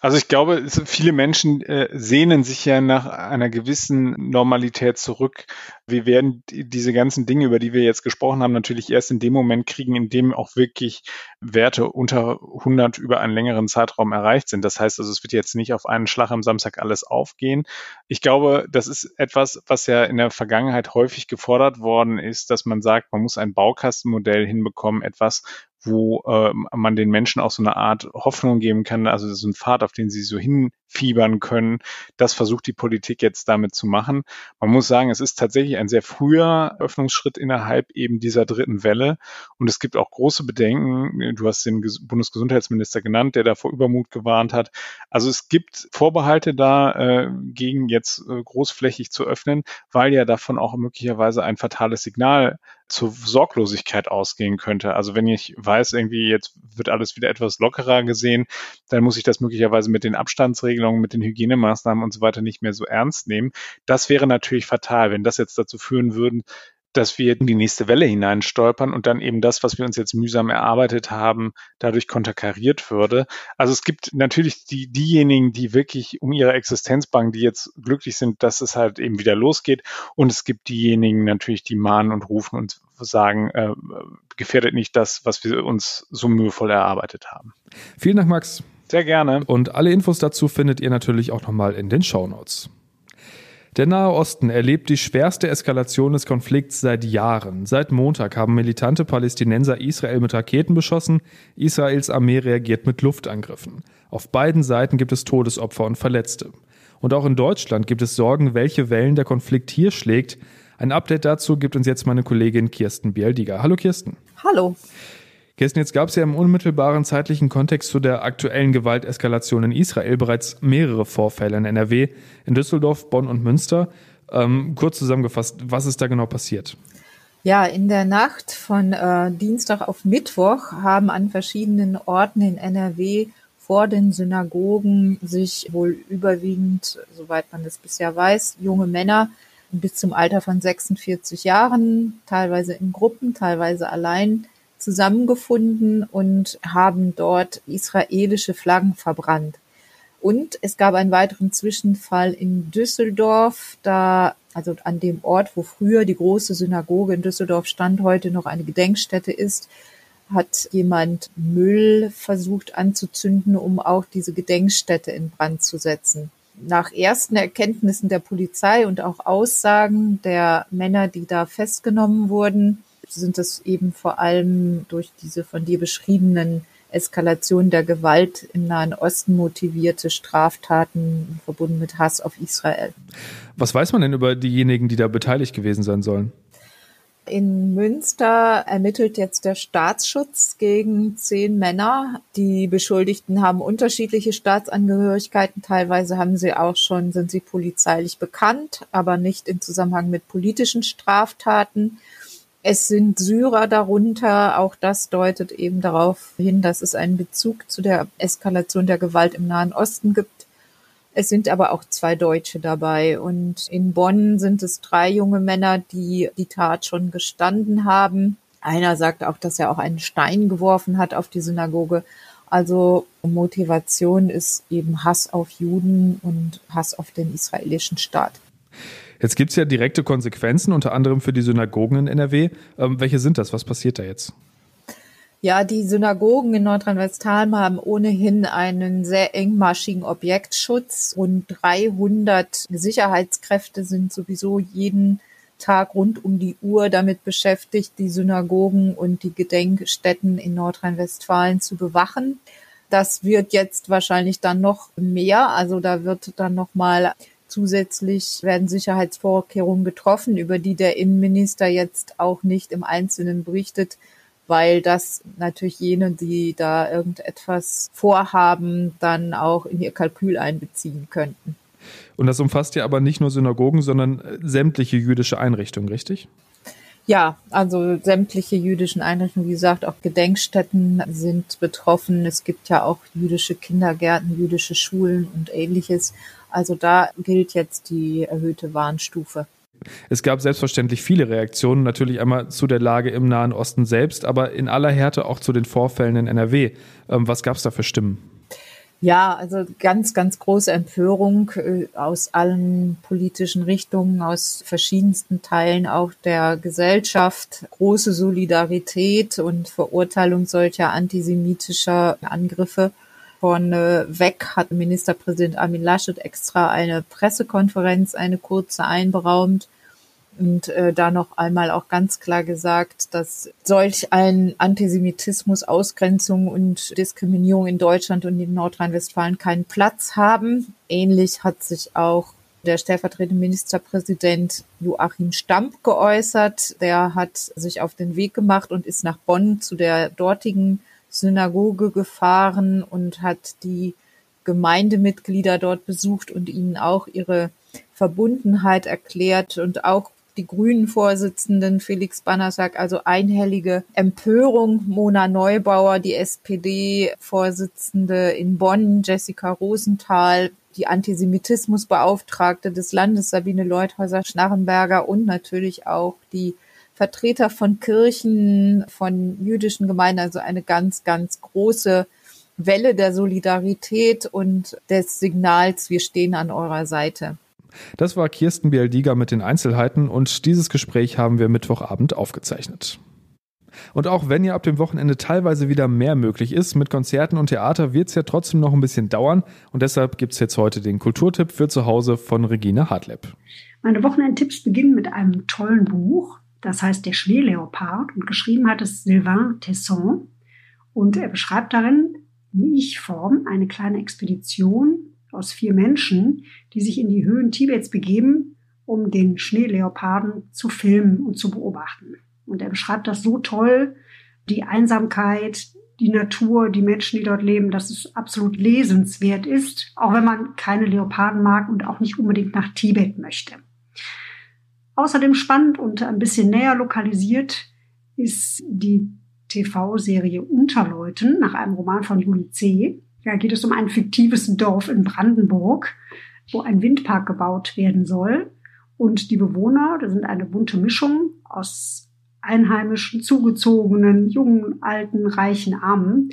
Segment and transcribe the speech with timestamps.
[0.00, 5.46] Also ich glaube, viele Menschen äh, sehnen sich ja nach einer gewissen Normalität zurück.
[5.88, 9.32] Wir werden diese ganzen Dinge, über die wir jetzt gesprochen haben, natürlich erst in dem
[9.32, 11.02] Moment kriegen, in dem auch wirklich
[11.40, 14.64] Werte unter 100 über einen längeren Zeitraum erreicht sind.
[14.64, 17.64] Das heißt also, es wird jetzt nicht auf einen Schlag am Samstag alles aufgehen.
[18.06, 22.66] Ich glaube, das ist etwas, was ja in der Vergangenheit häufig gefordert worden ist, dass
[22.66, 25.42] man sagt, man muss ein Baukastenmodell hinbekommen, etwas,
[25.88, 29.54] wo äh, man den Menschen auch so eine Art Hoffnung geben kann, also so ein
[29.54, 31.78] Pfad, auf den sie so hinfiebern können.
[32.16, 34.22] Das versucht die Politik jetzt damit zu machen.
[34.60, 39.18] Man muss sagen, es ist tatsächlich ein sehr früher Öffnungsschritt innerhalb eben dieser dritten Welle.
[39.58, 41.34] Und es gibt auch große Bedenken.
[41.34, 44.70] Du hast den Bundesgesundheitsminister genannt, der da vor Übermut gewarnt hat.
[45.10, 50.58] Also es gibt Vorbehalte da, äh, gegen jetzt äh, großflächig zu öffnen, weil ja davon
[50.58, 54.94] auch möglicherweise ein fatales Signal zur Sorglosigkeit ausgehen könnte.
[54.94, 58.46] Also wenn ich weiß, irgendwie jetzt wird alles wieder etwas lockerer gesehen,
[58.88, 62.62] dann muss ich das möglicherweise mit den Abstandsregelungen, mit den Hygienemaßnahmen und so weiter nicht
[62.62, 63.52] mehr so ernst nehmen.
[63.86, 66.42] Das wäre natürlich fatal, wenn das jetzt dazu führen würden,
[66.92, 70.14] dass wir in die nächste Welle hineinstolpern und dann eben das, was wir uns jetzt
[70.14, 73.26] mühsam erarbeitet haben, dadurch konterkariert würde.
[73.56, 78.16] Also es gibt natürlich die, diejenigen, die wirklich um ihre Existenz bangen, die jetzt glücklich
[78.16, 79.82] sind, dass es halt eben wieder losgeht.
[80.16, 83.70] Und es gibt diejenigen natürlich, die mahnen und rufen und sagen, äh,
[84.36, 87.52] gefährdet nicht das, was wir uns so mühevoll erarbeitet haben.
[87.98, 88.62] Vielen Dank, Max.
[88.90, 89.44] Sehr gerne.
[89.44, 92.70] Und alle Infos dazu findet ihr natürlich auch nochmal in den Show Notes.
[93.78, 97.64] Der Nahe Osten erlebt die schwerste Eskalation des Konflikts seit Jahren.
[97.64, 101.20] Seit Montag haben militante Palästinenser Israel mit Raketen beschossen.
[101.54, 103.84] Israels Armee reagiert mit Luftangriffen.
[104.10, 106.50] Auf beiden Seiten gibt es Todesopfer und Verletzte.
[106.98, 110.38] Und auch in Deutschland gibt es Sorgen, welche Wellen der Konflikt hier schlägt.
[110.76, 113.62] Ein Update dazu gibt uns jetzt meine Kollegin Kirsten Bialdiger.
[113.62, 114.16] Hallo Kirsten.
[114.42, 114.74] Hallo.
[115.58, 120.16] Kirsten, jetzt gab es ja im unmittelbaren zeitlichen Kontext zu der aktuellen Gewalteskalation in Israel
[120.16, 122.10] bereits mehrere Vorfälle in NRW,
[122.46, 123.88] in Düsseldorf, Bonn und Münster.
[124.30, 126.76] Ähm, kurz zusammengefasst, was ist da genau passiert?
[127.42, 133.26] Ja, in der Nacht von äh, Dienstag auf Mittwoch haben an verschiedenen Orten in NRW
[133.58, 139.30] vor den Synagogen sich wohl überwiegend, soweit man das bisher weiß, junge Männer
[139.72, 144.46] bis zum Alter von 46 Jahren, teilweise in Gruppen, teilweise allein,
[144.78, 149.58] zusammengefunden und haben dort israelische Flaggen verbrannt.
[150.20, 156.04] Und es gab einen weiteren Zwischenfall in Düsseldorf, da, also an dem Ort, wo früher
[156.04, 159.68] die große Synagoge in Düsseldorf stand, heute noch eine Gedenkstätte ist,
[160.32, 166.30] hat jemand Müll versucht anzuzünden, um auch diese Gedenkstätte in Brand zu setzen.
[166.60, 173.38] Nach ersten Erkenntnissen der Polizei und auch Aussagen der Männer, die da festgenommen wurden, sind
[173.38, 179.36] es eben vor allem durch diese von dir beschriebenen Eskalation der Gewalt im Nahen Osten
[179.36, 182.94] motivierte Straftaten verbunden mit Hass auf Israel.
[183.56, 186.32] Was weiß man denn über diejenigen, die da beteiligt gewesen sein sollen?
[187.26, 192.22] In Münster ermittelt jetzt der Staatsschutz gegen zehn Männer.
[192.36, 195.60] Die Beschuldigten haben unterschiedliche Staatsangehörigkeiten.
[195.60, 200.82] Teilweise haben sie auch schon, sind sie polizeilich bekannt, aber nicht im Zusammenhang mit politischen
[200.82, 201.98] Straftaten.
[202.62, 204.58] Es sind Syrer darunter.
[204.58, 209.34] Auch das deutet eben darauf hin, dass es einen Bezug zu der Eskalation der Gewalt
[209.34, 210.46] im Nahen Osten gibt.
[211.14, 213.20] Es sind aber auch zwei Deutsche dabei.
[213.20, 218.36] Und in Bonn sind es drei junge Männer, die die Tat schon gestanden haben.
[218.60, 222.04] Einer sagt auch, dass er auch einen Stein geworfen hat auf die Synagoge.
[222.50, 228.32] Also Motivation ist eben Hass auf Juden und Hass auf den israelischen Staat.
[229.20, 232.50] Jetzt gibt es ja direkte Konsequenzen, unter anderem für die Synagogen in NRW.
[232.78, 233.52] Ähm, welche sind das?
[233.52, 234.32] Was passiert da jetzt?
[235.40, 241.14] Ja, die Synagogen in Nordrhein-Westfalen haben ohnehin einen sehr engmaschigen Objektschutz.
[241.16, 245.20] Rund 300 Sicherheitskräfte sind sowieso jeden
[245.58, 251.76] Tag rund um die Uhr damit beschäftigt, die Synagogen und die Gedenkstätten in Nordrhein-Westfalen zu
[251.76, 252.40] bewachen.
[252.90, 255.50] Das wird jetzt wahrscheinlich dann noch mehr.
[255.50, 257.14] Also da wird dann noch mal
[257.48, 263.98] zusätzlich werden Sicherheitsvorkehrungen getroffen, über die der Innenminister jetzt auch nicht im Einzelnen berichtet,
[264.46, 271.56] weil das natürlich jene, die da irgendetwas vorhaben, dann auch in ihr Kalkül einbeziehen könnten.
[272.16, 276.28] Und das umfasst ja aber nicht nur Synagogen, sondern äh, sämtliche jüdische Einrichtungen, richtig?
[277.08, 282.26] Ja, also sämtliche jüdischen Einrichtungen, wie gesagt, auch Gedenkstätten sind betroffen.
[282.26, 286.12] Es gibt ja auch jüdische Kindergärten, jüdische Schulen und ähnliches.
[286.50, 289.46] Also da gilt jetzt die erhöhte Warnstufe.
[290.10, 294.52] Es gab selbstverständlich viele Reaktionen, natürlich einmal zu der Lage im Nahen Osten selbst, aber
[294.52, 296.72] in aller Härte auch zu den Vorfällen in NRW.
[297.08, 298.37] Ähm, was gab es da für Stimmen?
[299.00, 306.12] Ja, also ganz, ganz große Empörung äh, aus allen politischen Richtungen, aus verschiedensten Teilen auch
[306.24, 312.90] der Gesellschaft, große Solidarität und Verurteilung solcher antisemitischer Angriffe.
[313.38, 319.68] Von äh, weg hat Ministerpräsident Armin Laschet extra eine Pressekonferenz, eine kurze einberaumt
[320.38, 326.96] und äh, da noch einmal auch ganz klar gesagt, dass solch ein Antisemitismus, Ausgrenzung und
[326.96, 330.74] Diskriminierung in Deutschland und in Nordrhein-Westfalen keinen Platz haben.
[330.88, 332.32] Ähnlich hat sich auch
[332.64, 336.80] der stellvertretende Ministerpräsident Joachim Stamp geäußert.
[336.80, 341.90] Der hat sich auf den Weg gemacht und ist nach Bonn zu der dortigen Synagoge
[341.90, 343.94] gefahren und hat die
[344.44, 347.50] Gemeindemitglieder dort besucht und ihnen auch ihre
[347.94, 354.84] Verbundenheit erklärt und auch die Grünen-Vorsitzenden Felix Bannersack, also einhellige Empörung.
[354.86, 365.26] Mona Neubauer, die SPD-Vorsitzende in Bonn, Jessica Rosenthal, die Antisemitismusbeauftragte des Landes Sabine Leuthäuser-Schnarrenberger und
[365.26, 366.54] natürlich auch die
[366.94, 372.06] Vertreter von Kirchen, von jüdischen Gemeinden, also eine ganz, ganz große
[372.56, 377.36] Welle der Solidarität und des Signals, wir stehen an eurer Seite.
[377.96, 383.00] Das war Kirsten Bialdiger mit den Einzelheiten und dieses Gespräch haben wir Mittwochabend aufgezeichnet.
[383.94, 387.48] Und auch wenn ja ab dem Wochenende teilweise wieder mehr möglich ist, mit Konzerten und
[387.48, 389.44] Theater wird es ja trotzdem noch ein bisschen dauern.
[389.72, 393.34] Und deshalb gibt es jetzt heute den Kulturtipp für zu Hause von Regina Hartleb.
[393.82, 399.04] Meine Wochenendtipps beginnen mit einem tollen Buch das heißt der Schneeleopard und geschrieben hat es
[399.04, 400.28] Sylvain Tesson
[400.92, 402.14] und er beschreibt darin
[402.52, 408.56] in Ich-Form eine kleine Expedition aus vier Menschen, die sich in die Höhen Tibets begeben,
[408.86, 412.14] um den Schneeleoparden zu filmen und zu beobachten.
[412.46, 413.96] Und er beschreibt das so toll,
[414.48, 415.66] die Einsamkeit,
[416.00, 420.56] die Natur, die Menschen, die dort leben, dass es absolut lesenswert ist, auch wenn man
[420.56, 423.56] keine Leoparden mag und auch nicht unbedingt nach Tibet möchte.
[424.94, 427.66] Außerdem spannend und ein bisschen näher lokalisiert
[428.16, 429.08] ist die
[429.48, 433.02] TV-Serie Unterleuten nach einem Roman von Juli C.
[433.24, 435.94] Da geht es um ein fiktives Dorf in Brandenburg,
[436.52, 438.50] wo ein Windpark gebaut werden soll.
[438.96, 446.30] Und die Bewohner, das sind eine bunte Mischung aus einheimischen, zugezogenen, jungen, alten, reichen, armen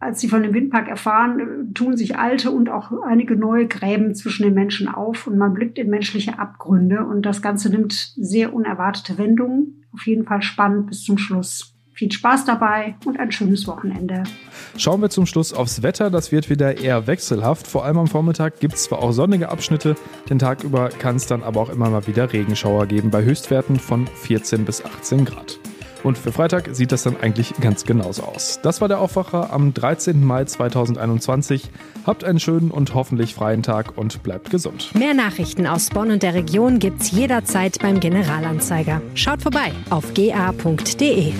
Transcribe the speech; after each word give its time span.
als 0.00 0.20
sie 0.20 0.28
von 0.28 0.42
dem 0.42 0.54
Windpark 0.54 0.88
erfahren, 0.88 1.74
tun 1.74 1.96
sich 1.96 2.16
alte 2.16 2.50
und 2.50 2.68
auch 2.68 2.92
einige 3.02 3.36
neue 3.36 3.66
Gräben 3.66 4.14
zwischen 4.14 4.44
den 4.44 4.54
Menschen 4.54 4.88
auf 4.88 5.26
und 5.26 5.38
man 5.38 5.54
blickt 5.54 5.78
in 5.78 5.90
menschliche 5.90 6.38
Abgründe 6.38 7.04
und 7.04 7.22
das 7.22 7.42
Ganze 7.42 7.68
nimmt 7.68 7.92
sehr 7.92 8.54
unerwartete 8.54 9.18
Wendungen. 9.18 9.84
Auf 9.92 10.06
jeden 10.06 10.24
Fall 10.24 10.42
spannend 10.42 10.86
bis 10.86 11.02
zum 11.02 11.18
Schluss. 11.18 11.77
Viel 11.98 12.12
Spaß 12.12 12.44
dabei 12.44 12.94
und 13.06 13.18
ein 13.18 13.32
schönes 13.32 13.66
Wochenende. 13.66 14.22
Schauen 14.76 15.02
wir 15.02 15.10
zum 15.10 15.26
Schluss 15.26 15.52
aufs 15.52 15.82
Wetter. 15.82 16.10
Das 16.10 16.30
wird 16.30 16.48
wieder 16.48 16.78
eher 16.78 17.08
wechselhaft. 17.08 17.66
Vor 17.66 17.84
allem 17.84 17.98
am 17.98 18.06
Vormittag 18.06 18.60
gibt 18.60 18.74
es 18.74 18.84
zwar 18.84 19.00
auch 19.00 19.10
sonnige 19.10 19.48
Abschnitte, 19.48 19.96
den 20.30 20.38
Tag 20.38 20.62
über 20.62 20.90
kann 20.90 21.16
es 21.16 21.26
dann 21.26 21.42
aber 21.42 21.60
auch 21.60 21.70
immer 21.70 21.90
mal 21.90 22.06
wieder 22.06 22.32
Regenschauer 22.32 22.86
geben 22.86 23.10
bei 23.10 23.24
Höchstwerten 23.24 23.80
von 23.80 24.06
14 24.06 24.64
bis 24.64 24.84
18 24.84 25.24
Grad. 25.24 25.58
Und 26.04 26.16
für 26.16 26.30
Freitag 26.30 26.68
sieht 26.70 26.92
das 26.92 27.02
dann 27.02 27.16
eigentlich 27.20 27.52
ganz 27.60 27.84
genauso 27.84 28.22
aus. 28.22 28.60
Das 28.62 28.80
war 28.80 28.86
der 28.86 29.00
Aufwacher 29.00 29.52
am 29.52 29.74
13. 29.74 30.24
Mai 30.24 30.44
2021. 30.44 31.68
Habt 32.06 32.22
einen 32.22 32.38
schönen 32.38 32.70
und 32.70 32.94
hoffentlich 32.94 33.34
freien 33.34 33.64
Tag 33.64 33.98
und 33.98 34.22
bleibt 34.22 34.50
gesund. 34.50 34.94
Mehr 34.94 35.14
Nachrichten 35.14 35.66
aus 35.66 35.90
Bonn 35.90 36.12
und 36.12 36.22
der 36.22 36.34
Region 36.34 36.78
gibt's 36.78 37.10
jederzeit 37.10 37.80
beim 37.80 37.98
Generalanzeiger. 37.98 39.02
Schaut 39.14 39.42
vorbei 39.42 39.72
auf 39.90 40.14
ga.de. 40.14 41.32